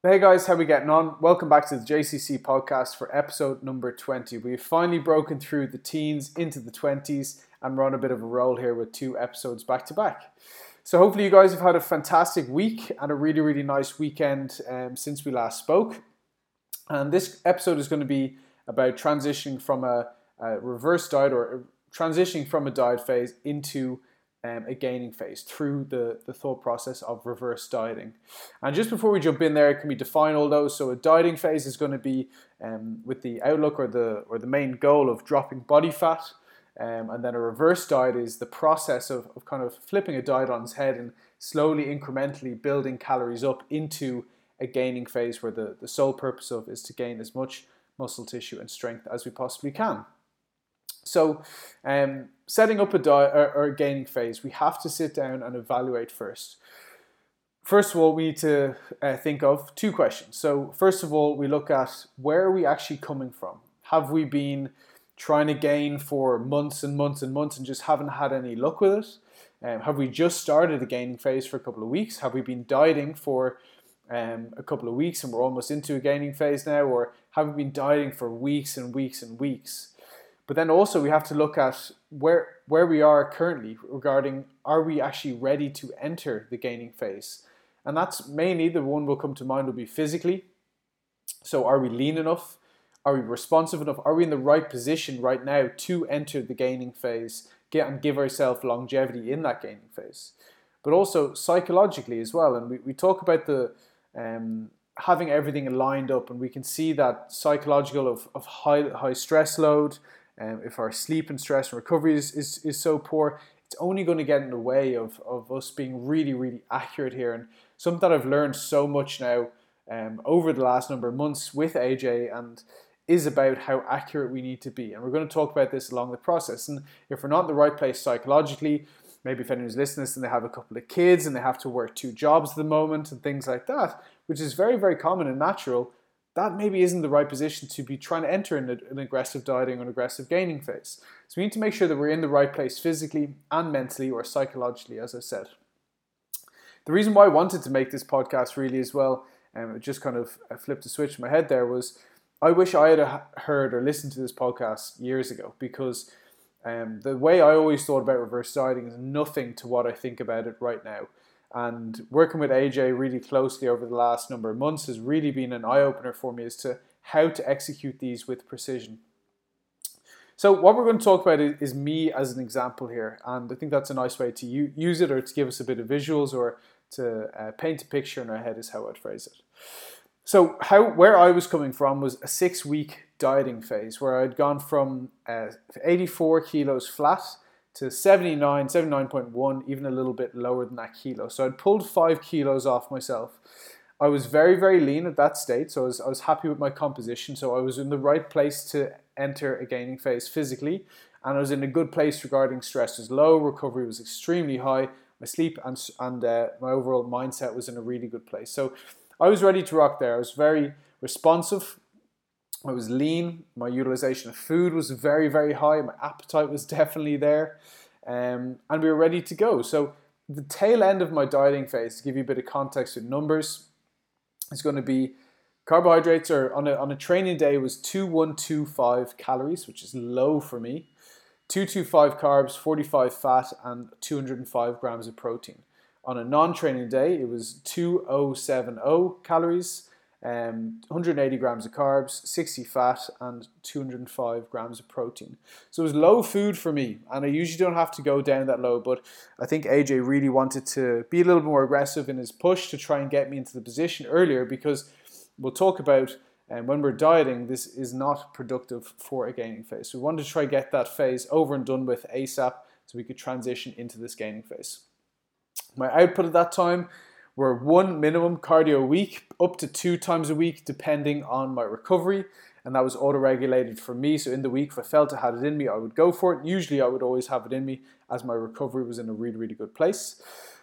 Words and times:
Hey 0.00 0.20
guys, 0.20 0.46
how 0.46 0.54
we 0.54 0.64
getting 0.64 0.90
on? 0.90 1.16
Welcome 1.20 1.48
back 1.48 1.68
to 1.70 1.76
the 1.76 1.84
JCC 1.84 2.40
podcast 2.40 2.94
for 2.94 3.12
episode 3.12 3.64
number 3.64 3.90
20. 3.90 4.38
We've 4.38 4.62
finally 4.62 5.00
broken 5.00 5.40
through 5.40 5.66
the 5.66 5.78
teens 5.78 6.32
into 6.36 6.60
the 6.60 6.70
20s 6.70 7.42
and 7.60 7.76
we're 7.76 7.82
on 7.82 7.94
a 7.94 7.98
bit 7.98 8.12
of 8.12 8.22
a 8.22 8.24
roll 8.24 8.54
here 8.54 8.76
with 8.76 8.92
two 8.92 9.18
episodes 9.18 9.64
back 9.64 9.84
to 9.86 9.94
back. 9.94 10.32
So 10.84 10.98
hopefully 10.98 11.24
you 11.24 11.30
guys 11.30 11.50
have 11.50 11.62
had 11.62 11.74
a 11.74 11.80
fantastic 11.80 12.46
week 12.46 12.92
and 13.02 13.10
a 13.10 13.14
really, 13.14 13.40
really 13.40 13.64
nice 13.64 13.98
weekend 13.98 14.60
um, 14.68 14.96
since 14.96 15.24
we 15.24 15.32
last 15.32 15.58
spoke. 15.58 16.00
And 16.88 17.10
this 17.10 17.40
episode 17.44 17.80
is 17.80 17.88
going 17.88 17.98
to 17.98 18.06
be 18.06 18.36
about 18.68 18.96
transitioning 18.96 19.60
from 19.60 19.82
a, 19.82 20.10
a 20.38 20.60
reverse 20.60 21.08
diet 21.08 21.32
or 21.32 21.64
transitioning 21.92 22.46
from 22.46 22.68
a 22.68 22.70
diet 22.70 23.04
phase 23.04 23.34
into 23.44 23.98
um, 24.44 24.64
a 24.68 24.74
gaining 24.74 25.12
phase 25.12 25.42
through 25.42 25.86
the, 25.88 26.20
the 26.26 26.32
thought 26.32 26.62
process 26.62 27.02
of 27.02 27.26
reverse 27.26 27.68
dieting. 27.68 28.14
And 28.62 28.74
just 28.74 28.90
before 28.90 29.10
we 29.10 29.20
jump 29.20 29.42
in 29.42 29.54
there, 29.54 29.74
can 29.74 29.88
we 29.88 29.94
define 29.94 30.34
all 30.34 30.48
those? 30.48 30.76
So 30.76 30.90
a 30.90 30.96
dieting 30.96 31.36
phase 31.36 31.66
is 31.66 31.76
going 31.76 31.92
to 31.92 31.98
be 31.98 32.28
um, 32.62 33.00
with 33.04 33.22
the 33.22 33.42
outlook 33.42 33.78
or 33.78 33.88
the 33.88 34.24
or 34.28 34.38
the 34.38 34.46
main 34.46 34.72
goal 34.72 35.10
of 35.10 35.24
dropping 35.24 35.60
body 35.60 35.90
fat. 35.90 36.22
Um, 36.80 37.10
and 37.10 37.24
then 37.24 37.34
a 37.34 37.40
reverse 37.40 37.88
diet 37.88 38.14
is 38.14 38.36
the 38.36 38.46
process 38.46 39.10
of, 39.10 39.28
of 39.34 39.44
kind 39.44 39.64
of 39.64 39.76
flipping 39.76 40.14
a 40.14 40.22
diet 40.22 40.48
on 40.48 40.62
its 40.62 40.74
head 40.74 40.94
and 40.96 41.10
slowly, 41.38 41.86
incrementally 41.86 42.60
building 42.60 42.98
calories 42.98 43.42
up 43.42 43.64
into 43.68 44.26
a 44.60 44.66
gaining 44.66 45.06
phase 45.06 45.42
where 45.42 45.50
the, 45.50 45.76
the 45.80 45.88
sole 45.88 46.12
purpose 46.12 46.52
of 46.52 46.68
is 46.68 46.82
to 46.82 46.92
gain 46.92 47.20
as 47.20 47.34
much 47.34 47.64
muscle 47.98 48.24
tissue 48.24 48.60
and 48.60 48.70
strength 48.70 49.08
as 49.12 49.24
we 49.24 49.32
possibly 49.32 49.72
can. 49.72 50.04
So, 51.04 51.42
um, 51.84 52.28
setting 52.46 52.80
up 52.80 52.94
a 52.94 52.98
diet 52.98 53.32
or, 53.34 53.52
or 53.52 53.64
a 53.64 53.76
gaining 53.76 54.06
phase, 54.06 54.42
we 54.42 54.50
have 54.50 54.80
to 54.82 54.88
sit 54.88 55.14
down 55.14 55.42
and 55.42 55.56
evaluate 55.56 56.10
first. 56.10 56.56
First 57.64 57.94
of 57.94 58.00
all, 58.00 58.14
we 58.14 58.28
need 58.28 58.38
to 58.38 58.76
uh, 59.02 59.16
think 59.18 59.42
of 59.42 59.74
two 59.74 59.92
questions. 59.92 60.36
So, 60.36 60.72
first 60.76 61.02
of 61.02 61.12
all, 61.12 61.36
we 61.36 61.46
look 61.46 61.70
at 61.70 62.06
where 62.16 62.44
are 62.44 62.52
we 62.52 62.64
actually 62.64 62.96
coming 62.96 63.30
from? 63.30 63.58
Have 63.90 64.10
we 64.10 64.24
been 64.24 64.70
trying 65.16 65.48
to 65.48 65.54
gain 65.54 65.98
for 65.98 66.38
months 66.38 66.82
and 66.82 66.96
months 66.96 67.22
and 67.22 67.34
months 67.34 67.58
and 67.58 67.66
just 67.66 67.82
haven't 67.82 68.08
had 68.08 68.32
any 68.32 68.56
luck 68.56 68.80
with 68.80 68.92
it? 68.92 69.06
Um, 69.62 69.80
have 69.80 69.98
we 69.98 70.08
just 70.08 70.40
started 70.40 70.82
a 70.82 70.86
gaining 70.86 71.18
phase 71.18 71.46
for 71.46 71.56
a 71.56 71.60
couple 71.60 71.82
of 71.82 71.88
weeks? 71.88 72.20
Have 72.20 72.34
we 72.34 72.40
been 72.40 72.64
dieting 72.66 73.14
for 73.14 73.58
um, 74.08 74.54
a 74.56 74.62
couple 74.62 74.88
of 74.88 74.94
weeks 74.94 75.24
and 75.24 75.32
we're 75.32 75.42
almost 75.42 75.70
into 75.70 75.96
a 75.96 76.00
gaining 76.00 76.32
phase 76.32 76.64
now? 76.64 76.82
Or 76.82 77.12
have 77.32 77.48
we 77.48 77.64
been 77.64 77.72
dieting 77.72 78.12
for 78.12 78.30
weeks 78.30 78.76
and 78.76 78.94
weeks 78.94 79.22
and 79.22 79.38
weeks? 79.38 79.94
But 80.48 80.56
then 80.56 80.70
also 80.70 81.02
we 81.02 81.10
have 81.10 81.24
to 81.24 81.34
look 81.34 81.58
at 81.58 81.90
where 82.08 82.48
where 82.66 82.86
we 82.86 83.02
are 83.02 83.30
currently 83.30 83.76
regarding 83.86 84.46
are 84.64 84.82
we 84.82 85.00
actually 85.00 85.34
ready 85.34 85.70
to 85.70 85.92
enter 86.00 86.48
the 86.50 86.56
gaining 86.56 86.90
phase? 86.90 87.42
And 87.84 87.96
that's 87.96 88.26
mainly 88.26 88.70
the 88.70 88.82
one 88.82 89.06
will 89.06 89.16
come 89.16 89.34
to 89.34 89.44
mind 89.44 89.66
will 89.66 89.74
be 89.74 89.86
physically. 89.86 90.46
So 91.42 91.66
are 91.66 91.78
we 91.78 91.90
lean 91.90 92.16
enough? 92.16 92.56
Are 93.04 93.14
we 93.14 93.20
responsive 93.20 93.82
enough? 93.82 94.00
Are 94.04 94.14
we 94.14 94.24
in 94.24 94.30
the 94.30 94.38
right 94.38 94.68
position 94.68 95.20
right 95.20 95.44
now 95.44 95.70
to 95.76 96.06
enter 96.06 96.40
the 96.40 96.54
gaining 96.54 96.92
phase 96.92 97.48
get 97.70 97.86
and 97.86 98.00
give 98.00 98.16
ourselves 98.16 98.64
longevity 98.64 99.30
in 99.30 99.42
that 99.42 99.60
gaining 99.60 99.90
phase? 99.94 100.32
But 100.82 100.94
also 100.94 101.34
psychologically 101.34 102.20
as 102.20 102.32
well. 102.32 102.56
And 102.56 102.70
we, 102.70 102.78
we 102.78 102.94
talk 102.94 103.20
about 103.20 103.44
the 103.44 103.74
um, 104.16 104.70
having 104.96 105.30
everything 105.30 105.70
lined 105.74 106.10
up 106.10 106.30
and 106.30 106.40
we 106.40 106.48
can 106.48 106.64
see 106.64 106.92
that 106.94 107.32
psychological 107.32 108.08
of, 108.08 108.28
of 108.34 108.46
high 108.46 108.88
high 108.88 109.12
stress 109.12 109.58
load, 109.58 109.98
um, 110.40 110.60
if 110.64 110.78
our 110.78 110.92
sleep 110.92 111.30
and 111.30 111.40
stress 111.40 111.72
and 111.72 111.76
recovery 111.76 112.14
is, 112.14 112.34
is, 112.34 112.64
is 112.64 112.80
so 112.80 112.98
poor, 112.98 113.40
it's 113.66 113.76
only 113.80 114.04
going 114.04 114.18
to 114.18 114.24
get 114.24 114.42
in 114.42 114.50
the 114.50 114.58
way 114.58 114.94
of, 114.94 115.20
of 115.26 115.50
us 115.52 115.70
being 115.70 116.06
really, 116.06 116.32
really 116.32 116.62
accurate 116.70 117.12
here. 117.12 117.34
And 117.34 117.48
something 117.76 118.00
that 118.00 118.12
I've 118.12 118.26
learned 118.26 118.56
so 118.56 118.86
much 118.86 119.20
now 119.20 119.48
um, 119.90 120.20
over 120.24 120.52
the 120.52 120.62
last 120.62 120.90
number 120.90 121.08
of 121.08 121.14
months 121.14 121.52
with 121.52 121.74
AJ 121.74 122.36
and 122.36 122.62
is 123.06 123.26
about 123.26 123.58
how 123.58 123.82
accurate 123.88 124.30
we 124.30 124.42
need 124.42 124.60
to 124.62 124.70
be. 124.70 124.92
And 124.92 125.02
we're 125.02 125.10
going 125.10 125.26
to 125.26 125.32
talk 125.32 125.50
about 125.50 125.70
this 125.70 125.90
along 125.90 126.10
the 126.10 126.18
process. 126.18 126.68
And 126.68 126.82
if 127.08 127.22
we're 127.22 127.30
not 127.30 127.42
in 127.42 127.46
the 127.46 127.54
right 127.54 127.76
place 127.76 128.00
psychologically, 128.00 128.86
maybe 129.24 129.40
if 129.40 129.50
anyone's 129.50 129.76
listening 129.76 130.06
and 130.14 130.24
they 130.24 130.28
have 130.28 130.44
a 130.44 130.48
couple 130.48 130.76
of 130.76 130.88
kids 130.88 131.26
and 131.26 131.34
they 131.34 131.40
have 131.40 131.58
to 131.58 131.68
work 131.68 131.94
two 131.94 132.12
jobs 132.12 132.50
at 132.50 132.56
the 132.56 132.64
moment 132.64 133.10
and 133.10 133.22
things 133.22 133.46
like 133.46 133.66
that, 133.66 134.02
which 134.26 134.40
is 134.40 134.52
very, 134.52 134.76
very 134.76 134.96
common 134.96 135.26
and 135.26 135.38
natural, 135.38 135.92
that 136.38 136.54
maybe 136.54 136.82
isn't 136.82 137.02
the 137.02 137.08
right 137.08 137.28
position 137.28 137.66
to 137.68 137.82
be 137.82 137.96
trying 137.96 138.22
to 138.22 138.32
enter 138.32 138.56
in 138.56 138.70
an 138.70 138.98
aggressive 139.00 139.44
dieting 139.44 139.80
or 139.80 139.82
an 139.82 139.88
aggressive 139.88 140.28
gaining 140.28 140.60
phase. 140.60 141.00
So 141.26 141.34
we 141.36 141.42
need 141.42 141.52
to 141.52 141.58
make 141.58 141.74
sure 141.74 141.88
that 141.88 141.96
we're 141.96 142.10
in 142.10 142.20
the 142.20 142.28
right 142.28 142.52
place 142.52 142.78
physically 142.78 143.34
and 143.50 143.72
mentally 143.72 144.08
or 144.08 144.22
psychologically, 144.22 145.00
as 145.00 145.16
I 145.16 145.18
said. 145.18 145.48
The 146.86 146.92
reason 146.92 147.12
why 147.12 147.24
I 147.24 147.28
wanted 147.28 147.64
to 147.64 147.70
make 147.70 147.90
this 147.90 148.04
podcast 148.04 148.56
really 148.56 148.78
as 148.78 148.94
well, 148.94 149.26
and 149.52 149.70
um, 149.70 149.76
it 149.76 149.80
just 149.80 150.00
kind 150.00 150.16
of 150.16 150.38
flipped 150.60 150.86
a 150.86 150.88
switch 150.88 151.18
in 151.18 151.22
my 151.22 151.28
head 151.28 151.48
there, 151.48 151.66
was 151.66 151.98
I 152.40 152.52
wish 152.52 152.72
I 152.72 152.90
had 152.90 153.22
heard 153.38 153.74
or 153.74 153.82
listened 153.82 154.12
to 154.12 154.20
this 154.20 154.32
podcast 154.32 155.00
years 155.00 155.32
ago 155.32 155.54
because 155.58 156.08
um, 156.64 157.00
the 157.02 157.16
way 157.16 157.40
I 157.40 157.56
always 157.56 157.84
thought 157.84 158.02
about 158.02 158.20
reverse 158.20 158.54
dieting 158.54 158.86
is 158.86 158.96
nothing 158.96 159.54
to 159.54 159.66
what 159.66 159.88
I 159.88 159.92
think 159.92 160.20
about 160.20 160.46
it 160.46 160.54
right 160.60 160.84
now. 160.84 161.08
And 161.54 162.06
working 162.10 162.40
with 162.40 162.50
AJ 162.50 162.98
really 162.98 163.20
closely 163.20 163.68
over 163.68 163.86
the 163.86 163.94
last 163.94 164.30
number 164.30 164.50
of 164.50 164.58
months 164.58 164.86
has 164.86 165.00
really 165.00 165.30
been 165.30 165.52
an 165.52 165.64
eye 165.64 165.80
opener 165.80 166.12
for 166.12 166.32
me 166.32 166.44
as 166.44 166.56
to 166.56 166.78
how 167.02 167.28
to 167.28 167.48
execute 167.48 168.00
these 168.00 168.28
with 168.28 168.46
precision. 168.46 168.98
So, 170.36 170.52
what 170.52 170.76
we're 170.76 170.84
going 170.84 170.98
to 170.98 171.04
talk 171.04 171.22
about 171.22 171.40
is 171.40 171.74
me 171.74 172.12
as 172.12 172.30
an 172.32 172.40
example 172.40 172.86
here, 172.86 173.18
and 173.26 173.50
I 173.50 173.54
think 173.56 173.72
that's 173.72 173.90
a 173.90 173.94
nice 173.94 174.18
way 174.20 174.30
to 174.30 174.46
use 174.46 175.00
it 175.00 175.10
or 175.10 175.20
to 175.20 175.34
give 175.34 175.48
us 175.48 175.58
a 175.58 175.64
bit 175.64 175.80
of 175.80 175.88
visuals 175.88 176.32
or 176.32 176.60
to 176.92 177.28
uh, 177.36 177.50
paint 177.52 177.82
a 177.82 177.86
picture 177.86 178.22
in 178.22 178.30
our 178.30 178.38
head, 178.38 178.56
is 178.56 178.68
how 178.68 178.88
I'd 178.88 178.98
phrase 178.98 179.26
it. 179.26 179.42
So, 180.24 180.56
how 180.60 180.90
where 180.90 181.18
I 181.18 181.32
was 181.32 181.46
coming 181.46 181.72
from 181.72 182.00
was 182.00 182.18
a 182.22 182.28
six 182.28 182.64
week 182.64 183.06
dieting 183.18 183.62
phase 183.62 184.00
where 184.00 184.20
I'd 184.20 184.36
gone 184.36 184.60
from 184.60 185.08
uh, 185.26 185.48
84 185.82 186.42
kilos 186.42 186.86
flat 186.86 187.22
to 187.78 187.90
79, 187.90 188.66
79.1, 188.66 189.62
even 189.68 189.86
a 189.86 189.90
little 189.90 190.12
bit 190.12 190.34
lower 190.34 190.66
than 190.66 190.76
that 190.76 190.94
kilo. 191.00 191.28
So 191.28 191.46
I'd 191.46 191.58
pulled 191.58 191.88
five 191.88 192.20
kilos 192.20 192.66
off 192.66 192.90
myself. 192.90 193.38
I 194.00 194.08
was 194.08 194.26
very, 194.26 194.58
very 194.58 194.80
lean 194.80 195.06
at 195.06 195.16
that 195.16 195.36
state, 195.36 195.70
so 195.70 195.82
I 195.82 195.86
was, 195.86 196.00
I 196.00 196.08
was 196.08 196.20
happy 196.20 196.48
with 196.48 196.58
my 196.58 196.70
composition. 196.70 197.36
So 197.36 197.56
I 197.56 197.60
was 197.60 197.78
in 197.78 197.88
the 197.88 197.98
right 197.98 198.28
place 198.28 198.64
to 198.72 198.92
enter 199.16 199.56
a 199.56 199.64
gaining 199.64 199.96
phase 199.96 200.26
physically, 200.26 200.86
and 201.24 201.36
I 201.36 201.40
was 201.40 201.52
in 201.52 201.62
a 201.62 201.68
good 201.68 201.92
place 201.92 202.24
regarding 202.24 202.62
stress 202.62 202.98
was 202.98 203.12
low, 203.12 203.36
recovery 203.36 203.86
was 203.86 204.00
extremely 204.00 204.56
high, 204.56 204.88
my 205.20 205.26
sleep 205.26 205.58
and, 205.64 205.80
and 206.00 206.24
uh, 206.24 206.48
my 206.60 206.70
overall 206.70 207.08
mindset 207.08 207.54
was 207.54 207.68
in 207.68 207.76
a 207.76 207.80
really 207.80 208.06
good 208.08 208.26
place. 208.26 208.50
So 208.50 208.72
I 209.20 209.28
was 209.28 209.42
ready 209.42 209.62
to 209.64 209.76
rock 209.76 210.00
there. 210.00 210.14
I 210.14 210.18
was 210.18 210.32
very 210.32 210.74
responsive 211.00 211.78
I 212.64 212.72
was 212.72 212.90
lean. 212.90 213.44
My 213.56 213.68
utilization 213.68 214.30
of 214.30 214.36
food 214.36 214.72
was 214.72 214.90
very, 214.90 215.28
very 215.28 215.52
high. 215.52 215.80
My 215.80 215.94
appetite 216.02 216.50
was 216.50 216.66
definitely 216.78 217.16
there. 217.16 217.58
Um, 218.06 218.56
and 218.70 218.82
we 218.82 218.88
were 218.88 218.96
ready 218.96 219.22
to 219.22 219.34
go. 219.34 219.62
So, 219.62 219.94
the 220.30 220.42
tail 220.42 220.82
end 220.82 221.00
of 221.00 221.10
my 221.10 221.24
dieting 221.24 221.66
phase, 221.66 221.96
to 221.96 222.04
give 222.04 222.14
you 222.14 222.22
a 222.22 222.26
bit 222.26 222.36
of 222.36 222.44
context 222.44 222.96
with 222.96 223.04
numbers, 223.04 223.68
is 224.52 224.60
going 224.60 224.76
to 224.76 224.82
be 224.82 225.14
carbohydrates 225.64 226.30
are 226.30 226.52
on 226.54 226.66
a, 226.66 226.74
on 226.74 226.92
a 226.92 226.96
training 226.96 227.36
day 227.36 227.56
was 227.58 227.76
2125 227.78 229.16
calories, 229.16 229.66
which 229.66 229.82
is 229.82 229.94
low 229.94 230.40
for 230.40 230.60
me. 230.60 230.88
225 231.48 232.18
carbs, 232.18 232.56
45 232.56 233.14
fat, 233.14 233.52
and 233.64 233.88
205 234.00 234.80
grams 234.80 235.06
of 235.06 235.16
protein. 235.16 235.62
On 236.04 236.18
a 236.18 236.24
non 236.24 236.54
training 236.54 236.88
day, 236.88 237.20
it 237.20 237.28
was 237.28 237.54
2070 237.64 238.80
calories, 239.22 239.87
um, 240.24 240.80
180 240.88 241.36
grams 241.36 241.64
of 241.64 241.72
carbs, 241.72 242.26
60 242.26 242.64
fat, 242.64 243.08
and 243.20 243.46
205 243.62 244.50
grams 244.50 244.80
of 244.80 244.88
protein. 244.88 245.36
So 245.70 245.82
it 245.82 245.84
was 245.84 245.94
low 245.94 246.22
food 246.22 246.58
for 246.58 246.72
me, 246.72 246.98
and 247.12 247.24
I 247.24 247.28
usually 247.28 247.64
don't 247.64 247.76
have 247.76 247.92
to 247.92 248.02
go 248.02 248.20
down 248.20 248.46
that 248.46 248.60
low. 248.60 248.80
But 248.80 249.04
I 249.38 249.46
think 249.46 249.64
AJ 249.64 250.06
really 250.06 250.28
wanted 250.28 250.66
to 250.66 251.04
be 251.10 251.20
a 251.20 251.24
little 251.24 251.42
more 251.42 251.62
aggressive 251.62 252.08
in 252.08 252.18
his 252.18 252.32
push 252.32 252.68
to 252.70 252.76
try 252.76 252.98
and 252.98 253.10
get 253.10 253.30
me 253.30 253.36
into 253.36 253.54
the 253.54 253.60
position 253.60 254.06
earlier 254.06 254.44
because 254.44 254.90
we'll 255.38 255.52
talk 255.52 255.78
about. 255.78 256.16
And 256.50 256.60
um, 256.60 256.66
when 256.66 256.80
we're 256.80 256.92
dieting, 256.92 257.46
this 257.46 257.66
is 257.66 257.92
not 257.92 258.32
productive 258.32 258.94
for 258.96 259.26
a 259.26 259.34
gaining 259.34 259.64
phase. 259.64 259.90
So 259.90 259.98
we 259.98 260.04
wanted 260.04 260.24
to 260.24 260.30
try 260.30 260.46
get 260.46 260.72
that 260.72 260.88
phase 260.88 261.26
over 261.30 261.54
and 261.54 261.64
done 261.64 261.84
with 261.84 262.06
ASAP 262.14 262.54
so 262.86 262.96
we 262.96 263.04
could 263.04 263.18
transition 263.18 263.74
into 263.76 263.98
this 263.98 264.14
gaining 264.14 264.42
phase. 264.42 264.80
My 265.76 265.92
output 265.92 266.24
at 266.24 266.32
that 266.32 266.50
time 266.50 266.88
were 267.38 267.54
one 267.54 268.00
minimum 268.00 268.36
cardio 268.36 268.82
a 268.82 268.84
week, 268.84 269.28
up 269.40 269.56
to 269.58 269.68
two 269.68 269.96
times 269.96 270.28
a 270.28 270.34
week, 270.34 270.64
depending 270.64 271.22
on 271.22 271.54
my 271.54 271.62
recovery. 271.62 272.24
And 272.64 272.74
that 272.74 272.82
was 272.82 272.96
auto 272.96 273.18
regulated 273.18 273.78
for 273.78 273.94
me. 273.94 274.18
So 274.18 274.32
in 274.32 274.42
the 274.42 274.50
week, 274.50 274.72
if 274.72 274.78
I 274.80 274.82
felt 274.82 275.14
I 275.14 275.20
had 275.20 275.34
it 275.34 275.44
in 275.44 275.56
me, 275.56 275.68
I 275.68 275.76
would 275.76 275.94
go 275.94 276.10
for 276.10 276.34
it. 276.34 276.44
Usually, 276.44 276.80
I 276.80 276.88
would 276.88 277.00
always 277.00 277.28
have 277.28 277.46
it 277.46 277.52
in 277.52 277.64
me 277.64 277.82
as 278.10 278.24
my 278.24 278.34
recovery 278.34 278.82
was 278.82 278.98
in 278.98 279.08
a 279.08 279.12
really, 279.12 279.36
really 279.36 279.54
good 279.54 279.72
place. 279.72 280.20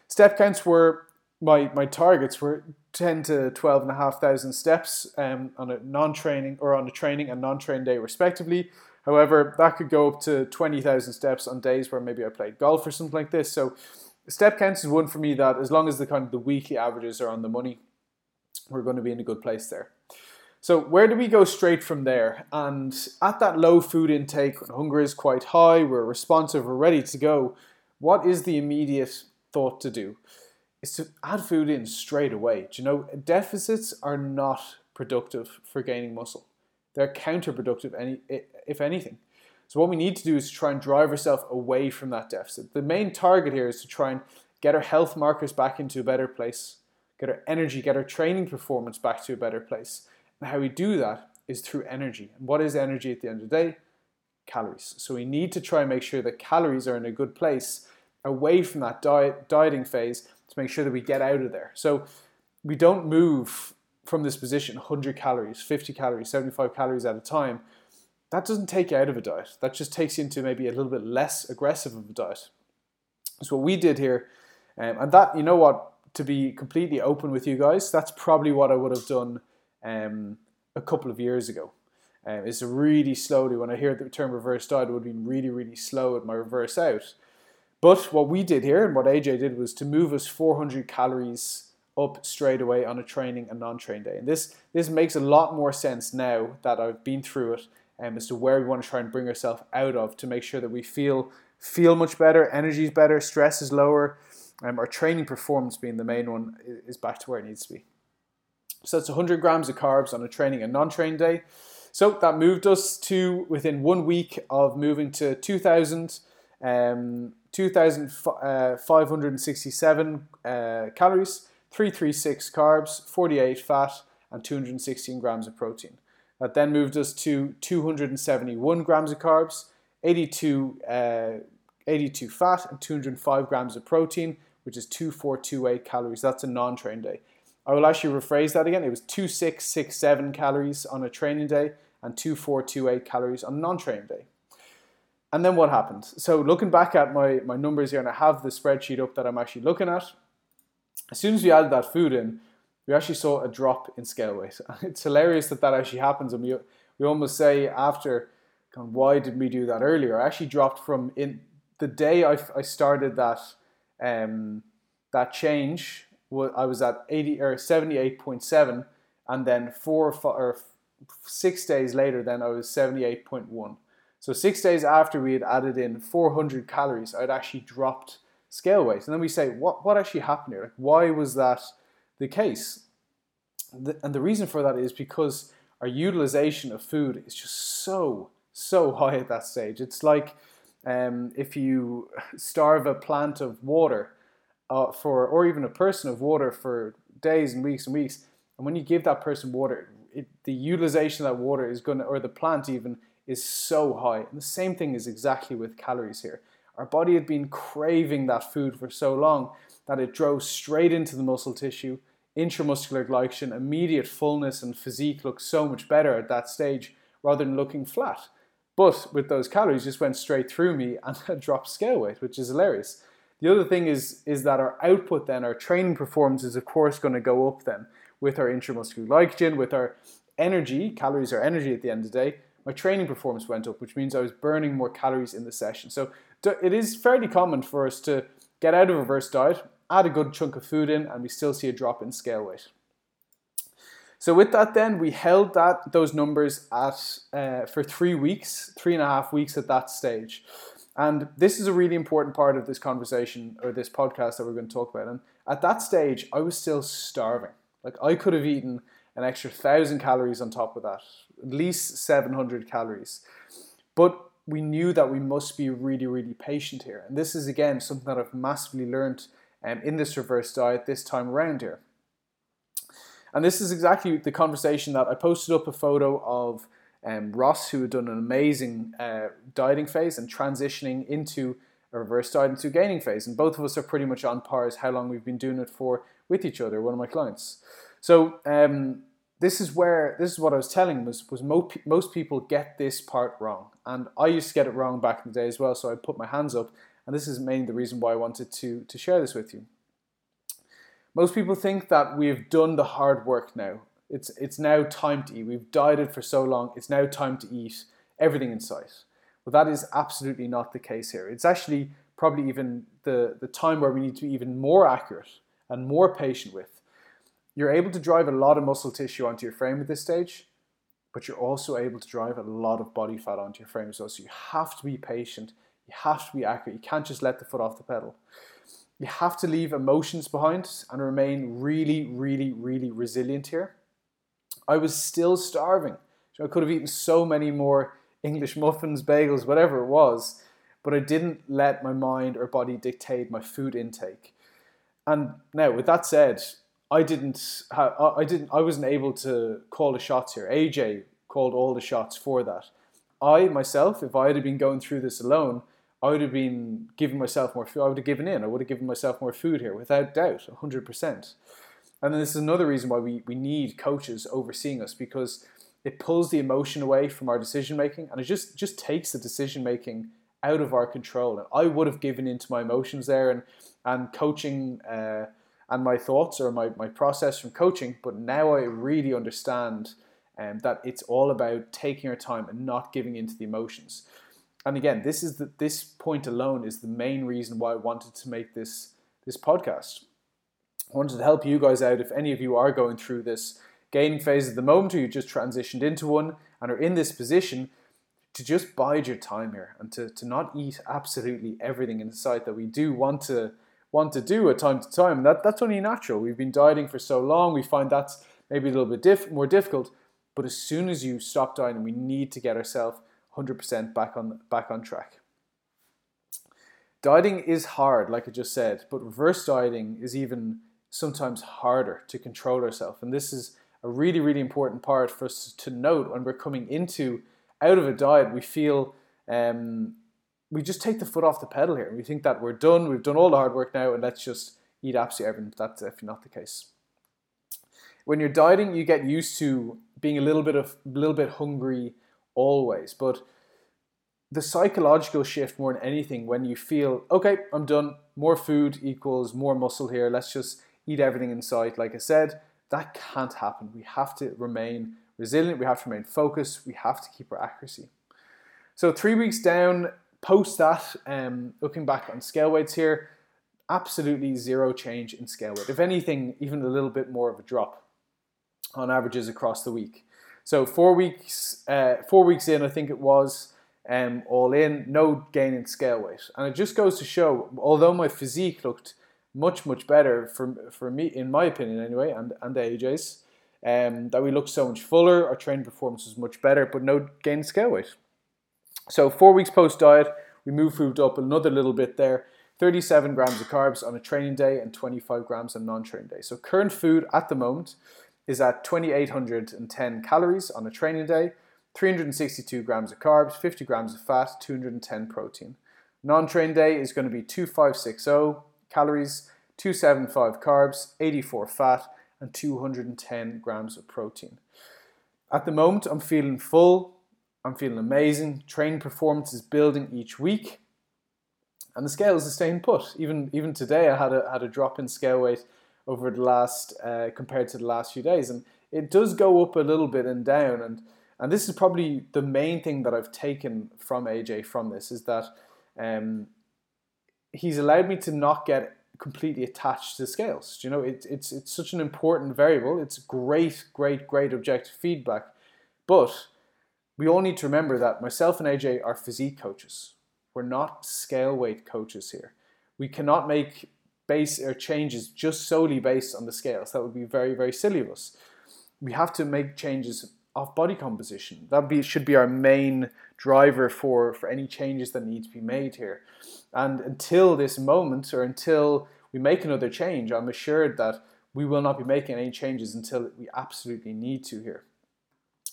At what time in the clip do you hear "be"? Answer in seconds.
19.01-19.12, 76.24-76.51, 107.74-107.86, 265.58-265.70, 314.24-314.33, 324.83-324.97, 326.38-326.44, 507.13-507.22, 556.93-557.03, 561.69-561.81, 562.05-562.15, 565.29-565.41, 571.77-571.83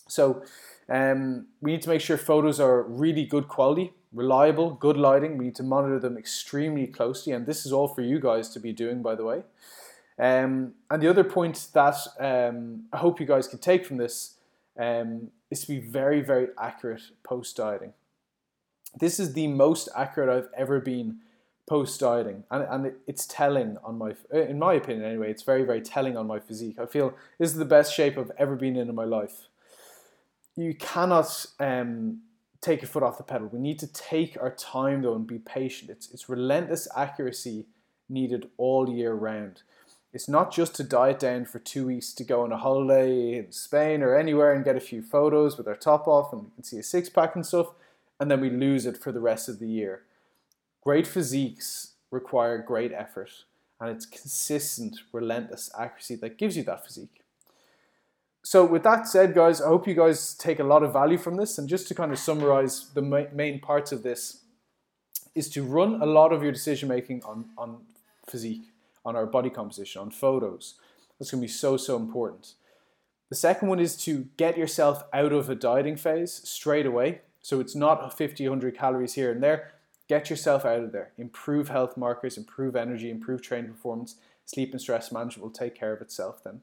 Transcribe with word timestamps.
So 0.08 0.42
um, 0.88 1.46
we 1.60 1.72
need 1.72 1.82
to 1.82 1.88
make 1.88 2.00
sure 2.00 2.18
photos 2.18 2.60
are 2.60 2.82
really 2.82 3.24
good 3.24 3.48
quality 3.48 3.92
reliable, 4.12 4.72
good 4.72 4.96
lighting. 4.96 5.38
We 5.38 5.46
need 5.46 5.56
to 5.56 5.62
monitor 5.62 5.98
them 5.98 6.16
extremely 6.16 6.86
closely, 6.86 7.32
and 7.32 7.46
this 7.46 7.64
is 7.66 7.72
all 7.72 7.88
for 7.88 8.02
you 8.02 8.20
guys 8.20 8.48
to 8.50 8.60
be 8.60 8.72
doing, 8.72 9.02
by 9.02 9.14
the 9.14 9.24
way. 9.24 9.42
Um, 10.18 10.74
and 10.90 11.02
the 11.02 11.08
other 11.08 11.24
point 11.24 11.68
that 11.72 11.96
um, 12.20 12.84
I 12.92 12.98
hope 12.98 13.20
you 13.20 13.26
guys 13.26 13.48
can 13.48 13.58
take 13.58 13.86
from 13.86 13.96
this 13.96 14.34
um, 14.78 15.30
is 15.50 15.62
to 15.62 15.68
be 15.68 15.78
very, 15.78 16.20
very 16.20 16.48
accurate 16.58 17.02
post 17.22 17.56
dieting. 17.56 17.92
This 18.98 19.18
is 19.18 19.32
the 19.32 19.46
most 19.46 19.88
accurate 19.96 20.28
I've 20.28 20.50
ever 20.56 20.80
been 20.80 21.18
post 21.66 22.00
dieting, 22.00 22.44
and, 22.50 22.66
and 22.68 22.92
it's 23.06 23.26
telling 23.26 23.78
on 23.82 23.96
my, 23.96 24.14
in 24.30 24.58
my 24.58 24.74
opinion 24.74 25.06
anyway, 25.06 25.30
it's 25.30 25.42
very, 25.42 25.64
very 25.64 25.80
telling 25.80 26.16
on 26.16 26.26
my 26.26 26.38
physique. 26.38 26.78
I 26.78 26.86
feel 26.86 27.14
this 27.38 27.50
is 27.50 27.56
the 27.56 27.64
best 27.64 27.94
shape 27.94 28.18
I've 28.18 28.32
ever 28.36 28.56
been 28.56 28.76
in 28.76 28.88
in 28.88 28.94
my 28.94 29.04
life. 29.04 29.48
You 30.54 30.74
cannot 30.74 31.46
um, 31.58 32.18
take 32.62 32.80
your 32.80 32.88
foot 32.88 33.02
off 33.02 33.18
the 33.18 33.24
pedal. 33.24 33.48
We 33.48 33.58
need 33.58 33.78
to 33.80 33.86
take 33.86 34.38
our 34.40 34.54
time 34.54 35.02
though 35.02 35.14
and 35.14 35.26
be 35.26 35.38
patient. 35.38 35.90
It's, 35.90 36.10
it's 36.10 36.28
relentless 36.28 36.88
accuracy 36.96 37.66
needed 38.08 38.48
all 38.56 38.88
year 38.88 39.12
round. 39.12 39.62
It's 40.12 40.28
not 40.28 40.52
just 40.52 40.74
to 40.76 40.84
diet 40.84 41.18
down 41.18 41.46
for 41.46 41.58
two 41.58 41.86
weeks 41.86 42.12
to 42.14 42.24
go 42.24 42.42
on 42.42 42.52
a 42.52 42.56
holiday 42.56 43.36
in 43.38 43.50
Spain 43.50 44.02
or 44.02 44.16
anywhere 44.16 44.52
and 44.52 44.64
get 44.64 44.76
a 44.76 44.80
few 44.80 45.02
photos 45.02 45.58
with 45.58 45.66
our 45.66 45.74
top 45.74 46.06
off 46.06 46.32
and 46.32 46.42
we 46.42 46.50
can 46.54 46.64
see 46.64 46.78
a 46.78 46.82
six 46.82 47.08
pack 47.08 47.34
and 47.34 47.44
stuff, 47.44 47.68
and 48.20 48.30
then 48.30 48.40
we 48.40 48.50
lose 48.50 48.86
it 48.86 48.96
for 48.96 49.10
the 49.10 49.20
rest 49.20 49.48
of 49.48 49.58
the 49.58 49.66
year. 49.66 50.02
Great 50.82 51.06
physiques 51.06 51.92
require 52.10 52.58
great 52.58 52.92
effort, 52.92 53.30
and 53.80 53.88
it's 53.88 54.04
consistent, 54.04 55.00
relentless 55.12 55.70
accuracy 55.78 56.16
that 56.16 56.36
gives 56.36 56.56
you 56.56 56.62
that 56.64 56.84
physique. 56.84 57.21
So, 58.44 58.64
with 58.64 58.82
that 58.82 59.06
said, 59.06 59.34
guys, 59.34 59.60
I 59.60 59.68
hope 59.68 59.86
you 59.86 59.94
guys 59.94 60.34
take 60.34 60.58
a 60.58 60.64
lot 60.64 60.82
of 60.82 60.92
value 60.92 61.18
from 61.18 61.36
this. 61.36 61.58
And 61.58 61.68
just 61.68 61.86
to 61.88 61.94
kind 61.94 62.10
of 62.10 62.18
summarize 62.18 62.90
the 62.92 63.02
main 63.32 63.60
parts 63.60 63.92
of 63.92 64.02
this, 64.02 64.42
is 65.34 65.48
to 65.50 65.62
run 65.62 66.02
a 66.02 66.06
lot 66.06 66.32
of 66.32 66.42
your 66.42 66.52
decision 66.52 66.88
making 66.88 67.22
on, 67.24 67.46
on 67.56 67.78
physique 68.28 68.72
on 69.04 69.16
our 69.16 69.26
body 69.26 69.50
composition, 69.50 70.00
on 70.00 70.10
photos. 70.10 70.74
That's 71.18 71.30
going 71.30 71.40
to 71.40 71.46
be 71.46 71.52
so, 71.52 71.76
so 71.76 71.96
important. 71.96 72.54
The 73.30 73.36
second 73.36 73.68
one 73.68 73.80
is 73.80 73.96
to 74.04 74.28
get 74.36 74.58
yourself 74.58 75.04
out 75.12 75.32
of 75.32 75.48
a 75.48 75.54
dieting 75.54 75.96
phase 75.96 76.32
straight 76.44 76.86
away. 76.86 77.22
So 77.40 77.60
it's 77.60 77.74
not 77.74 78.16
50, 78.16 78.46
100 78.48 78.76
calories 78.76 79.14
here 79.14 79.32
and 79.32 79.42
there. 79.42 79.72
Get 80.08 80.30
yourself 80.30 80.64
out 80.64 80.80
of 80.80 80.92
there. 80.92 81.12
Improve 81.16 81.68
health 81.68 81.96
markers, 81.96 82.36
improve 82.36 82.76
energy, 82.76 83.10
improve 83.10 83.42
training 83.42 83.72
performance. 83.72 84.16
Sleep 84.44 84.72
and 84.72 84.80
stress 84.80 85.10
management 85.10 85.42
will 85.42 85.50
take 85.50 85.74
care 85.74 85.92
of 85.92 86.02
itself 86.02 86.44
then. 86.44 86.60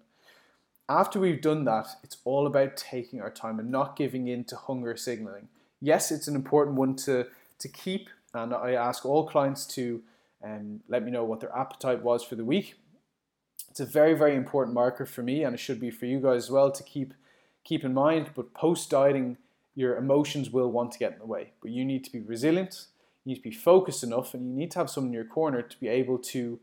After 0.89 1.19
we've 1.19 1.39
done 1.39 1.65
that, 1.65 1.87
it's 2.03 2.17
all 2.25 2.47
about 2.47 2.75
taking 2.75 3.21
our 3.21 3.29
time 3.29 3.59
and 3.59 3.69
not 3.69 3.95
giving 3.95 4.27
in 4.27 4.43
to 4.45 4.55
hunger 4.55 4.97
signaling. 4.97 5.47
Yes, 5.79 6.11
it's 6.11 6.27
an 6.27 6.35
important 6.35 6.77
one 6.77 6.95
to, 6.97 7.27
to 7.59 7.67
keep, 7.67 8.09
and 8.33 8.55
I 8.55 8.71
ask 8.71 9.05
all 9.05 9.27
clients 9.27 9.67
to 9.75 10.01
and 10.41 10.81
let 10.87 11.03
me 11.03 11.11
know 11.11 11.23
what 11.23 11.41
their 11.41 11.55
appetite 11.55 12.01
was 12.01 12.23
for 12.23 12.35
the 12.35 12.43
week. 12.43 12.73
It's 13.69 13.79
a 13.79 13.85
very, 13.85 14.15
very 14.15 14.35
important 14.35 14.73
marker 14.73 15.05
for 15.05 15.21
me, 15.21 15.43
and 15.43 15.53
it 15.53 15.59
should 15.59 15.79
be 15.79 15.91
for 15.91 16.07
you 16.07 16.19
guys 16.19 16.45
as 16.45 16.51
well 16.51 16.71
to 16.71 16.81
keep 16.81 17.13
keep 17.63 17.83
in 17.83 17.93
mind. 17.93 18.31
But 18.35 18.55
post 18.55 18.89
dieting, 18.89 19.37
your 19.75 19.95
emotions 19.95 20.49
will 20.49 20.71
want 20.71 20.91
to 20.93 20.99
get 20.99 21.13
in 21.13 21.19
the 21.19 21.25
way, 21.27 21.51
but 21.61 21.69
you 21.69 21.85
need 21.85 22.03
to 22.05 22.11
be 22.11 22.21
resilient. 22.21 22.87
You 23.23 23.31
need 23.31 23.43
to 23.43 23.49
be 23.49 23.51
focused 23.51 24.03
enough, 24.03 24.33
and 24.33 24.49
you 24.49 24.57
need 24.57 24.71
to 24.71 24.79
have 24.79 24.89
someone 24.89 25.09
in 25.09 25.13
your 25.13 25.25
corner 25.25 25.61
to 25.61 25.79
be 25.79 25.87
able 25.87 26.17
to 26.17 26.59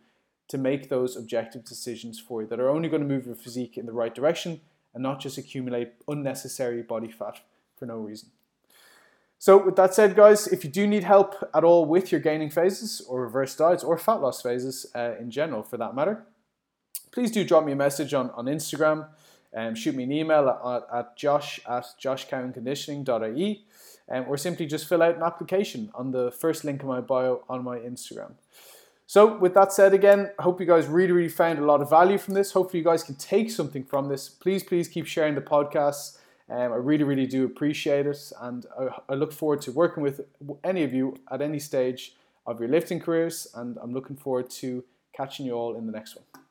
to 0.49 0.59
make 0.59 0.89
those 0.89 1.17
objective 1.17 1.65
decisions 1.65 2.19
for 2.21 2.43
you 2.43 2.49
that 2.49 2.61
are 2.61 2.69
only 2.69 2.89
going 2.89 3.03
to 3.03 3.09
move 3.09 3.27
your 3.27 3.35
physique 3.35 3.77
in 3.77 3.87
the 3.87 3.93
right 3.93 4.15
direction 4.15 4.61
and 4.95 5.03
not 5.03 5.21
just 5.21 5.39
accumulate 5.39 5.93
unnecessary 6.09 6.83
body 6.83 7.11
fat 7.11 7.41
for 7.77 7.87
no 7.87 7.97
reason. 7.97 8.31
So 9.39 9.63
with 9.63 9.77
that 9.77 9.95
said, 9.95 10.17
guys, 10.17 10.47
if 10.47 10.65
you 10.65 10.71
do 10.71 10.87
need 10.87 11.05
help 11.05 11.35
at 11.55 11.63
all 11.63 11.85
with 11.85 12.11
your 12.11 12.21
gaining 12.21 12.51
phases 12.51 13.03
or 13.07 13.21
reverse 13.21 13.55
diets 13.55 13.85
or 13.85 13.99
fat 13.99 14.23
loss 14.23 14.41
phases 14.41 14.87
uh, 14.95 15.13
in 15.21 15.31
general 15.31 15.63
for 15.63 15.77
that 15.77 15.95
matter, 15.95 16.25
please 17.11 17.31
do 17.31 17.45
drop 17.45 17.65
me 17.65 17.73
a 17.73 17.77
message 17.77 18.15
on, 18.15 18.31
on 18.31 18.47
Instagram 18.47 19.09
um, 19.57 19.75
shoot 19.75 19.95
me 19.95 20.05
an 20.05 20.13
email 20.13 20.49
at, 20.49 20.83
at 20.93 21.17
josh 21.17 21.61
at 21.67 21.87
joshcowanconditioning.ie 22.01 23.65
um, 24.11 24.25
or 24.29 24.37
simply 24.37 24.67
just 24.67 24.87
fill 24.87 25.03
out 25.03 25.17
an 25.17 25.23
application 25.23 25.91
on 25.95 26.13
the 26.13 26.31
first 26.31 26.63
link 26.65 26.83
in 26.83 26.89
my 26.89 27.01
bio 27.01 27.43
on 27.49 27.65
my 27.65 27.79
Instagram. 27.79 28.33
So 29.07 29.39
with 29.39 29.55
that 29.55 29.73
said 29.73 29.95
again, 29.95 30.31
I 30.39 30.43
hope 30.43 30.61
you 30.61 30.67
guys 30.67 30.87
really, 30.87 31.13
really 31.13 31.29
found 31.29 31.59
a 31.59 31.65
lot 31.65 31.81
of 31.81 31.89
value 31.89 32.19
from 32.19 32.35
this. 32.35 32.53
Hopefully 32.53 32.81
you 32.81 32.85
guys 32.85 33.03
can 33.03 33.15
take 33.15 33.51
something 33.51 33.85
from 33.85 34.09
this. 34.09 34.29
Please, 34.29 34.65
please 34.65 34.89
keep 34.89 35.07
sharing 35.07 35.35
the 35.35 35.41
podcast 35.41 36.19
um, 36.49 36.73
I 36.73 36.77
really, 36.77 37.03
really 37.03 37.27
do 37.27 37.45
appreciate 37.45 38.07
it, 38.07 38.33
and 38.41 38.67
I, 38.79 38.89
I 39.09 39.15
look 39.15 39.33
forward 39.33 39.61
to 39.63 39.73
working 39.73 40.03
with 40.03 40.21
any 40.63 40.85
of 40.85 40.95
you 40.95 41.17
at 41.31 41.43
any 41.43 41.59
stage 41.59 42.15
of 42.47 42.61
your 42.61 42.69
lifting 42.69 43.01
careers. 43.01 43.49
And 43.55 43.77
I'm 43.83 43.93
looking 43.93 44.17
forward 44.17 44.49
to 44.51 44.85
catching 45.13 45.47
you 45.47 45.55
all 45.55 45.75
in 45.75 45.87
the 45.87 45.93
next 45.93 46.15
one. 46.15 46.46